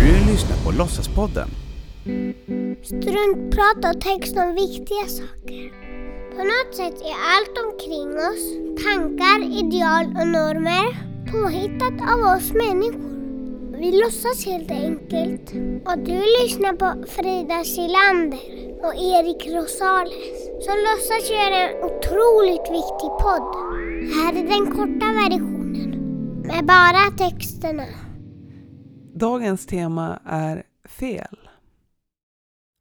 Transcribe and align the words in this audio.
Du 0.00 0.32
lyssnar 0.32 0.64
på 0.64 0.70
Låtsaspodden. 0.78 1.48
Struntprat 2.84 3.94
och 3.94 4.00
text 4.00 4.36
om 4.36 4.54
viktiga 4.54 5.06
saker. 5.08 5.72
På 6.36 6.42
något 6.44 6.74
sätt 6.76 7.00
är 7.10 7.16
allt 7.32 7.54
omkring 7.64 8.08
oss, 8.28 8.44
tankar, 8.84 9.40
ideal 9.60 10.06
och 10.06 10.28
normer, 10.28 10.86
påhittat 11.32 12.10
av 12.12 12.36
oss 12.36 12.52
människor. 12.52 13.11
Vi 13.82 13.92
låtsas 14.02 14.46
helt 14.46 14.70
enkelt. 14.70 15.52
Och 15.84 15.98
du 15.98 16.22
lyssnar 16.42 16.72
på 16.72 17.06
Frida 17.06 17.64
Silander 17.64 18.38
och 18.84 18.94
Erik 18.94 19.46
Rosales 19.46 20.64
som 20.64 20.74
låtsas 20.86 21.30
göra 21.30 21.56
en 21.56 21.76
otroligt 21.84 22.68
viktig 22.78 23.10
podd. 23.22 23.48
Här 24.14 24.32
är 24.32 24.46
den 24.48 24.66
korta 24.76 25.06
versionen 25.06 25.90
med 26.46 26.64
bara 26.66 27.28
texterna. 27.28 27.86
Dagens 29.14 29.66
tema 29.66 30.20
är 30.24 30.62
fel. 30.84 31.38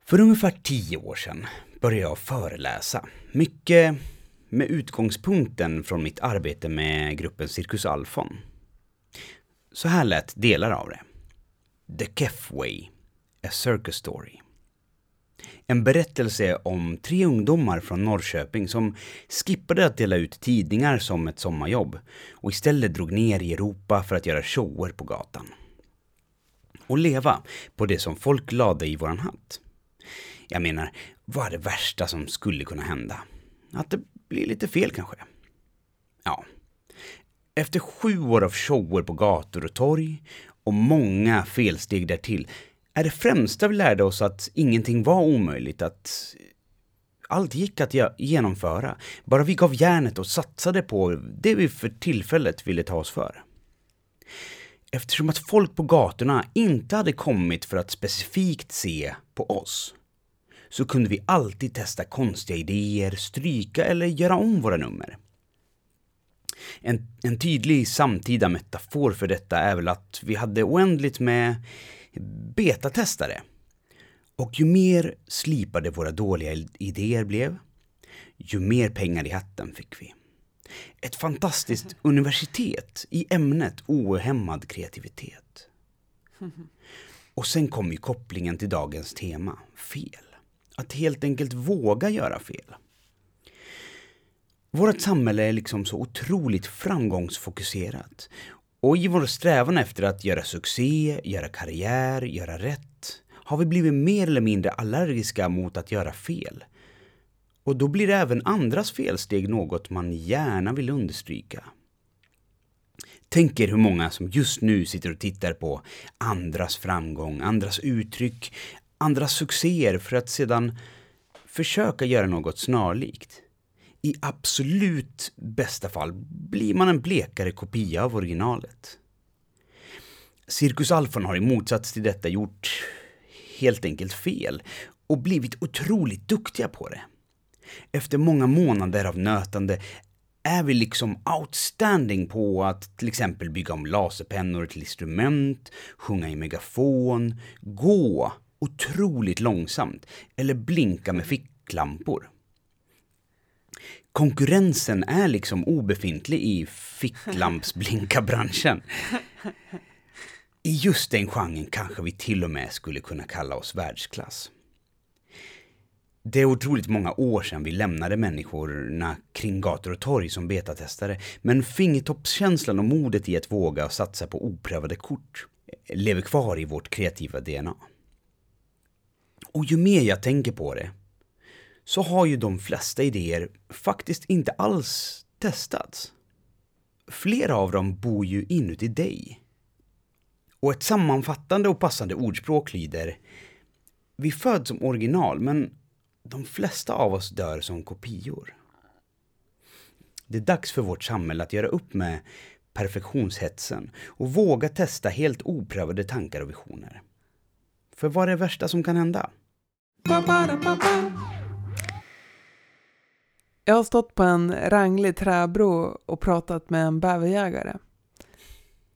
För 0.06 0.20
ungefär 0.20 0.54
tio 0.64 0.98
år 0.98 1.16
sedan 1.16 1.46
började 1.82 2.02
jag 2.02 2.18
föreläsa. 2.18 3.06
Mycket 3.32 3.96
med 4.50 4.68
utgångspunkten 4.68 5.84
från 5.84 6.04
mitt 6.04 6.20
arbete 6.20 6.70
med 6.70 7.18
gruppen 7.18 7.48
Cirkus 7.50 7.86
Alfon. 7.86 8.38
Så 9.72 9.88
här 9.88 10.04
lät 10.04 10.34
delar 10.36 10.72
av 10.72 10.90
det. 10.90 11.02
The 11.98 12.12
Keff 12.16 12.52
Way, 12.52 12.90
A 13.44 13.50
Circus 13.52 13.96
Story. 13.96 14.40
En 15.68 15.84
berättelse 15.84 16.56
om 16.56 16.98
tre 16.98 17.26
ungdomar 17.26 17.80
från 17.80 18.06
Norrköping 18.06 18.68
som 18.68 18.96
skippade 19.30 19.86
att 19.86 19.98
dela 19.98 20.16
ut 20.16 20.40
tidningar 20.40 20.98
som 20.98 21.28
ett 21.28 21.40
sommarjobb 21.40 22.00
och 22.32 22.52
istället 22.52 22.94
drog 22.94 23.12
ner 23.12 23.42
i 23.42 23.54
Europa 23.54 24.04
för 24.04 24.16
att 24.16 24.26
göra 24.26 24.44
shower 24.44 24.90
på 24.90 25.04
gatan. 25.04 25.48
Och 26.88 26.98
leva 26.98 27.44
på 27.76 27.86
det 27.86 28.00
som 28.00 28.16
folk 28.16 28.52
lade 28.52 28.88
i 28.88 28.96
våran 28.96 29.20
hatt. 29.20 29.60
Jag 30.48 30.62
menar, 30.62 30.92
vad 31.26 31.48
är 31.48 31.52
det 31.52 31.58
värsta 31.58 32.08
som 32.08 32.28
skulle 32.28 32.64
kunna 32.64 32.82
hända? 32.82 33.24
Att 33.74 33.90
det 33.90 34.00
blir 34.30 34.46
lite 34.46 34.68
fel 34.68 34.92
kanske? 34.92 35.16
Ja. 36.24 36.46
Efter 37.56 37.80
sju 37.80 38.20
år 38.20 38.44
av 38.44 38.54
shower 38.54 39.02
på 39.02 39.14
gator 39.14 39.66
och 39.66 39.74
torg 39.74 40.24
och 40.64 40.74
många 40.74 41.46
felsteg 41.46 42.08
därtill 42.08 42.48
är 42.94 43.04
det 43.04 43.10
främsta 43.10 43.68
vi 43.68 43.76
lärde 43.76 44.04
oss 44.04 44.22
att 44.22 44.50
ingenting 44.54 45.04
var 45.04 45.22
omöjligt, 45.22 45.82
att 45.82 46.36
allt 47.28 47.56
gick 47.56 47.82
att 47.82 47.96
genomföra, 48.18 48.98
bara 49.26 49.44
vi 49.44 49.56
gav 49.56 49.82
järnet 49.82 50.20
och 50.20 50.28
satsade 50.28 50.82
på 50.82 51.16
det 51.42 51.56
vi 51.56 51.68
för 51.68 51.90
tillfället 51.90 52.68
ville 52.68 52.84
ta 52.84 52.96
oss 52.96 53.10
för. 53.10 53.44
Eftersom 54.92 55.30
att 55.30 55.38
folk 55.38 55.76
på 55.76 55.84
gatorna 55.84 56.46
inte 56.54 56.96
hade 56.96 57.14
kommit 57.14 57.66
för 57.66 57.78
att 57.78 57.92
specifikt 57.92 58.72
se 58.72 59.16
på 59.36 59.46
oss, 59.46 59.96
så 60.70 60.86
kunde 60.86 61.10
vi 61.10 61.24
alltid 61.26 61.74
testa 61.74 62.04
konstiga 62.04 62.58
idéer, 62.58 63.12
stryka 63.12 63.86
eller 63.86 64.06
göra 64.06 64.36
om 64.36 64.62
våra 64.62 64.78
nummer. 64.78 65.18
En, 66.82 67.08
en 67.24 67.40
tydlig 67.40 67.88
samtida 67.88 68.50
metafor 68.50 69.12
för 69.12 69.28
detta 69.28 69.58
är 69.58 69.76
väl 69.76 69.88
att 69.88 70.22
vi 70.24 70.36
hade 70.36 70.64
oändligt 70.64 71.20
med 71.20 71.56
betatestare. 72.56 73.42
Och 74.36 74.60
ju 74.60 74.66
mer 74.66 75.16
slipade 75.28 75.90
våra 75.90 76.12
dåliga 76.12 76.66
idéer 76.80 77.24
blev, 77.24 77.58
ju 78.38 78.60
mer 78.60 78.90
pengar 78.90 79.28
i 79.28 79.30
hatten 79.30 79.76
fick 79.76 80.02
vi. 80.02 80.14
Ett 81.02 81.16
fantastiskt 81.16 81.96
universitet 82.02 83.06
i 83.10 83.26
ämnet 83.30 83.84
ohämmad 83.86 84.68
kreativitet. 84.68 85.68
Och 87.34 87.48
sen 87.48 87.68
kom 87.68 87.92
ju 87.92 87.98
kopplingen 87.98 88.58
till 88.58 88.70
dagens 88.70 89.14
tema, 89.14 89.60
fel. 89.76 90.26
Att 90.76 90.94
helt 90.94 91.24
enkelt 91.24 91.54
våga 91.54 92.10
göra 92.10 92.40
fel. 92.40 92.76
Vårt 94.74 95.02
samhälle 95.02 95.44
är 95.44 95.54
liksom 95.54 95.86
så 95.86 95.98
otroligt 95.98 96.66
framgångsfokuserat. 96.66 98.30
Och 98.80 98.98
i 98.98 99.08
vår 99.08 99.26
strävan 99.26 99.78
efter 99.78 100.04
att 100.04 100.26
göra 100.26 100.44
succé, 100.44 101.22
göra 101.24 101.50
karriär, 101.50 102.22
göra 102.22 102.58
rätt 102.58 103.22
har 103.30 103.58
vi 103.58 103.66
blivit 103.66 103.94
mer 103.94 104.28
eller 104.28 104.42
mindre 104.42 104.72
allergiska 104.72 105.50
mot 105.50 105.78
att 105.78 105.92
göra 105.92 106.14
fel. 106.14 106.64
Och 107.64 107.76
då 107.76 107.88
blir 107.88 108.10
även 108.10 108.42
andras 108.46 108.92
felsteg 108.92 109.50
något 109.50 109.90
man 109.90 110.12
gärna 110.12 110.74
vill 110.74 110.90
understryka. 110.90 111.64
Tänk 113.30 113.60
er 113.60 113.68
hur 113.68 113.78
många 113.78 114.10
som 114.10 114.30
just 114.30 114.62
nu 114.62 114.86
sitter 114.86 115.12
och 115.12 115.20
tittar 115.20 115.54
på 115.54 115.82
andras 116.18 116.78
framgång, 116.78 117.42
andras 117.42 117.80
uttryck, 117.80 118.54
andras 118.98 119.34
succéer 119.34 119.98
för 119.98 120.16
att 120.16 120.30
sedan 120.30 120.78
försöka 121.46 122.06
göra 122.06 122.28
något 122.28 122.60
snarlikt. 122.60 123.42
I 124.02 124.16
absolut 124.22 125.32
bästa 125.36 125.90
fall 125.90 126.14
blir 126.30 126.74
man 126.74 126.88
en 126.88 127.02
blekare 127.02 127.52
kopia 127.52 128.04
av 128.04 128.16
originalet. 128.16 128.98
Cirkus 130.48 130.92
Alfon 130.92 131.26
har 131.26 131.36
i 131.36 131.40
motsats 131.40 131.94
till 131.94 132.04
detta 132.04 132.30
gjort 132.30 132.84
helt 133.60 133.86
enkelt 133.86 134.14
fel 134.14 134.64
och 135.08 135.18
blivit 135.18 135.64
otroligt 135.64 136.28
duktiga 136.28 136.68
på 136.68 136.90
det. 136.90 137.02
Efter 137.92 138.18
många 138.18 138.48
månader 138.48 139.06
av 139.06 139.18
nötande 139.18 139.82
är 140.44 140.64
vi 140.64 140.74
liksom 140.74 141.22
outstanding 141.40 142.28
på 142.28 142.64
att 142.64 142.98
till 142.98 143.08
exempel 143.08 143.50
bygga 143.50 143.74
om 143.74 143.86
laserpennor 143.86 144.66
till 144.66 144.82
instrument, 144.82 145.72
sjunga 145.98 146.30
i 146.30 146.36
megafon, 146.36 147.36
gå 147.62 148.34
otroligt 148.60 149.40
långsamt 149.40 150.06
eller 150.36 150.54
blinka 150.54 151.14
med 151.14 151.26
ficklampor. 151.26 152.30
Konkurrensen 154.12 155.04
är 155.04 155.28
liksom 155.28 155.64
obefintlig 155.64 156.42
i 156.42 156.66
ficklampsblinkarbranschen. 156.66 158.82
I 160.64 160.72
just 160.72 161.12
den 161.12 161.28
genren 161.28 161.66
kanske 161.66 162.02
vi 162.02 162.12
till 162.12 162.44
och 162.44 162.50
med 162.50 162.72
skulle 162.72 163.00
kunna 163.00 163.24
kalla 163.24 163.56
oss 163.56 163.76
världsklass. 163.76 164.52
Det 166.24 166.40
är 166.40 166.46
otroligt 166.46 166.88
många 166.88 167.12
år 167.12 167.42
sedan 167.42 167.64
vi 167.64 167.72
lämnade 167.72 168.18
människorna 168.18 169.18
kring 169.34 169.62
gator 169.62 169.92
och 169.92 170.00
torg 170.00 170.30
som 170.30 170.48
betatestare, 170.48 171.20
men 171.42 171.64
fingertoppskänslan 171.64 172.80
och 172.80 172.86
modet 172.86 173.30
i 173.30 173.38
att 173.38 173.52
våga 173.52 173.86
och 173.86 173.94
satsa 173.94 174.28
på 174.28 174.46
oprövade 174.46 174.96
kort 174.96 175.48
lever 175.90 176.22
kvar 176.22 176.60
i 176.60 176.66
vårt 176.66 176.90
kreativa 176.90 177.40
DNA. 177.40 177.76
Och 179.52 179.66
ju 179.66 179.78
mer 179.78 180.02
jag 180.02 180.24
tänker 180.24 180.52
på 180.52 180.76
det, 180.76 180.92
så 181.84 182.02
har 182.02 182.26
ju 182.26 182.38
de 182.38 182.60
flesta 182.60 183.04
idéer 183.04 183.50
faktiskt 183.70 184.26
inte 184.26 184.52
alls 184.52 185.26
testats. 185.40 186.14
Flera 187.08 187.56
av 187.56 187.72
dem 187.72 188.00
bor 188.00 188.26
ju 188.26 188.46
inuti 188.50 188.88
dig. 188.88 189.42
Och 190.60 190.72
ett 190.72 190.84
sammanfattande 190.84 191.70
och 191.70 191.80
passande 191.80 192.16
ordspråk 192.16 192.74
lyder 192.74 193.18
Vi 194.16 194.32
föds 194.32 194.68
som 194.68 194.84
original, 194.84 195.40
men 195.40 195.74
de 196.24 196.46
flesta 196.46 196.94
av 196.94 197.14
oss 197.14 197.30
dör 197.30 197.62
som 197.62 197.84
kopior. 197.84 198.56
Det 200.28 200.38
är 200.38 200.42
dags 200.42 200.72
för 200.72 200.82
vårt 200.82 201.04
samhälle 201.04 201.44
att 201.44 201.54
göra 201.54 201.68
upp 201.68 201.94
med 201.94 202.20
perfektionshetsen 202.74 203.92
och 204.06 204.34
våga 204.34 204.70
testa 204.70 205.10
helt 205.10 205.42
oprövade 205.42 206.04
tankar 206.04 206.42
och 206.42 206.50
visioner. 206.50 207.02
För 207.96 208.10
vad 208.10 208.24
är 208.24 208.28
det 208.28 208.36
värsta 208.36 208.68
som 208.68 208.84
kan 208.84 208.96
hända? 208.96 209.30
Jag 213.72 213.76
har 213.76 213.84
stått 213.84 214.16
på 214.16 214.24
en 214.24 214.70
ranglig 214.70 215.16
träbro 215.16 215.98
och 216.06 216.20
pratat 216.20 216.70
med 216.70 216.86
en 216.86 217.00
bäverjägare. 217.00 217.78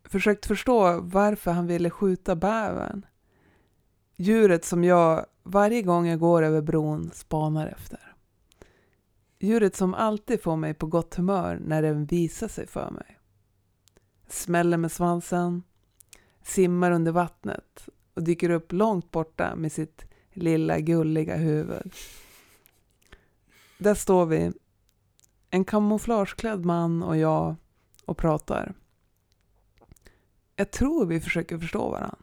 Försökt 0.04 0.46
förstå 0.46 1.00
varför 1.02 1.52
han 1.52 1.68
ville 1.68 1.90
skjuta 1.90 2.36
bävern. 2.36 3.06
Djuret 4.16 4.66
som 4.66 4.84
jag 4.84 5.26
varje 5.44 5.82
gång 5.82 6.08
jag 6.08 6.20
går 6.20 6.44
över 6.44 6.62
bron 6.62 7.12
spanar 7.14 7.68
efter. 7.68 8.16
Djuret 9.40 9.76
som 9.76 9.94
alltid 9.94 10.42
får 10.42 10.56
mig 10.56 10.74
på 10.74 10.88
gott 10.88 11.16
humör 11.16 11.60
när 11.62 11.82
den 11.82 12.06
visar 12.06 12.48
sig 12.48 12.68
för 12.68 12.92
mig. 12.92 13.20
Smäller 14.28 14.78
med 14.78 14.92
svansen, 14.92 15.64
simmar 16.44 16.92
under 16.92 17.12
vattnet 17.12 17.90
och 18.14 18.24
dyker 18.24 18.50
upp 18.50 18.72
långt 18.72 19.12
borta 19.12 19.56
med 19.56 19.72
sitt 19.72 20.06
lilla 20.34 20.80
gulliga 20.80 21.36
huvud. 21.36 21.94
Där 23.78 23.94
står 23.94 24.26
vi, 24.26 24.52
en 25.50 25.66
kamouflageklädd 25.66 26.66
man 26.66 27.04
och 27.04 27.18
jag 27.18 27.56
och 28.06 28.18
pratar. 28.18 28.74
Jag 30.56 30.72
tror 30.72 31.06
vi 31.06 31.22
försöker 31.22 31.58
förstå 31.58 31.90
varandra. 31.90 32.18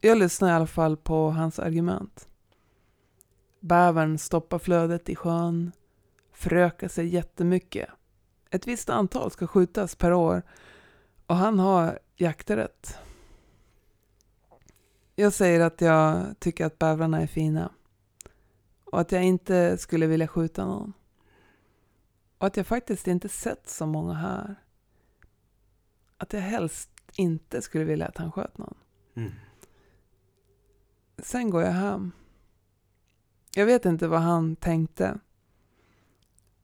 Jag 0.00 0.18
lyssnar 0.18 0.48
i 0.48 0.52
alla 0.52 0.66
fall 0.66 0.96
på 0.96 1.30
hans 1.30 1.58
argument. 1.58 2.28
Bävern 3.60 4.18
stoppar 4.18 4.58
flödet 4.58 5.08
i 5.08 5.16
sjön, 5.16 5.72
förökar 6.32 6.88
sig 6.88 7.06
jättemycket. 7.06 7.88
Ett 8.50 8.66
visst 8.66 8.90
antal 8.90 9.30
ska 9.30 9.46
skjutas 9.46 9.96
per 9.96 10.12
år 10.12 10.42
och 11.26 11.36
han 11.36 11.58
har 11.58 11.98
jakträtt. 12.16 12.98
Jag 15.14 15.32
säger 15.32 15.60
att 15.60 15.80
jag 15.80 16.34
tycker 16.38 16.66
att 16.66 16.78
bävrarna 16.78 17.20
är 17.20 17.26
fina 17.26 17.72
och 18.84 19.00
att 19.00 19.12
jag 19.12 19.24
inte 19.24 19.78
skulle 19.78 20.06
vilja 20.06 20.28
skjuta 20.28 20.66
någon. 20.66 20.92
Och 22.40 22.46
att 22.46 22.56
jag 22.56 22.66
faktiskt 22.66 23.06
inte 23.06 23.28
sett 23.28 23.68
så 23.68 23.86
många 23.86 24.14
här. 24.14 24.54
Att 26.16 26.32
jag 26.32 26.40
helst 26.40 26.90
inte 27.12 27.62
skulle 27.62 27.84
vilja 27.84 28.06
att 28.06 28.16
han 28.16 28.32
sköt 28.32 28.58
någon. 28.58 28.74
Mm. 29.14 29.32
Sen 31.18 31.50
går 31.50 31.62
jag 31.62 31.72
hem. 31.72 32.12
Jag 33.54 33.66
vet 33.66 33.84
inte 33.84 34.08
vad 34.08 34.20
han 34.20 34.56
tänkte. 34.56 35.18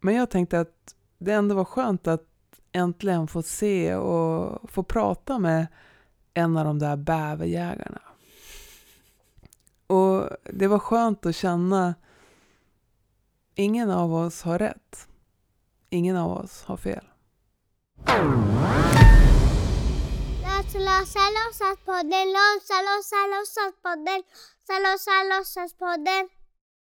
Men 0.00 0.14
jag 0.14 0.30
tänkte 0.30 0.60
att 0.60 0.94
det 1.18 1.32
ändå 1.32 1.54
var 1.54 1.64
skönt 1.64 2.06
att 2.06 2.28
äntligen 2.72 3.28
få 3.28 3.42
se 3.42 3.94
och 3.94 4.70
få 4.70 4.82
prata 4.82 5.38
med 5.38 5.66
en 6.34 6.56
av 6.56 6.64
de 6.64 6.78
där 6.78 6.96
bäverjägarna. 6.96 8.02
Och 9.86 10.28
det 10.44 10.66
var 10.66 10.78
skönt 10.78 11.26
att 11.26 11.36
känna 11.36 11.94
ingen 13.54 13.90
av 13.90 14.14
oss 14.14 14.42
har 14.42 14.58
rätt. 14.58 15.08
Ingen 15.96 16.16
av 16.16 16.32
oss 16.32 16.64
har 16.64 16.76
fel. 16.76 17.04
Låsa, 20.44 20.78
låsa, 20.78 21.24
låtsas 21.36 21.78
podden, 21.84 22.26
låsa, 22.36 22.76
låsa, 22.88 23.20
låtsas 23.32 23.72
podden, 23.82 24.22
låsa, 24.68 24.78
låsa, 24.84 25.22
låtsas 25.30 25.72
podden. 25.74 26.35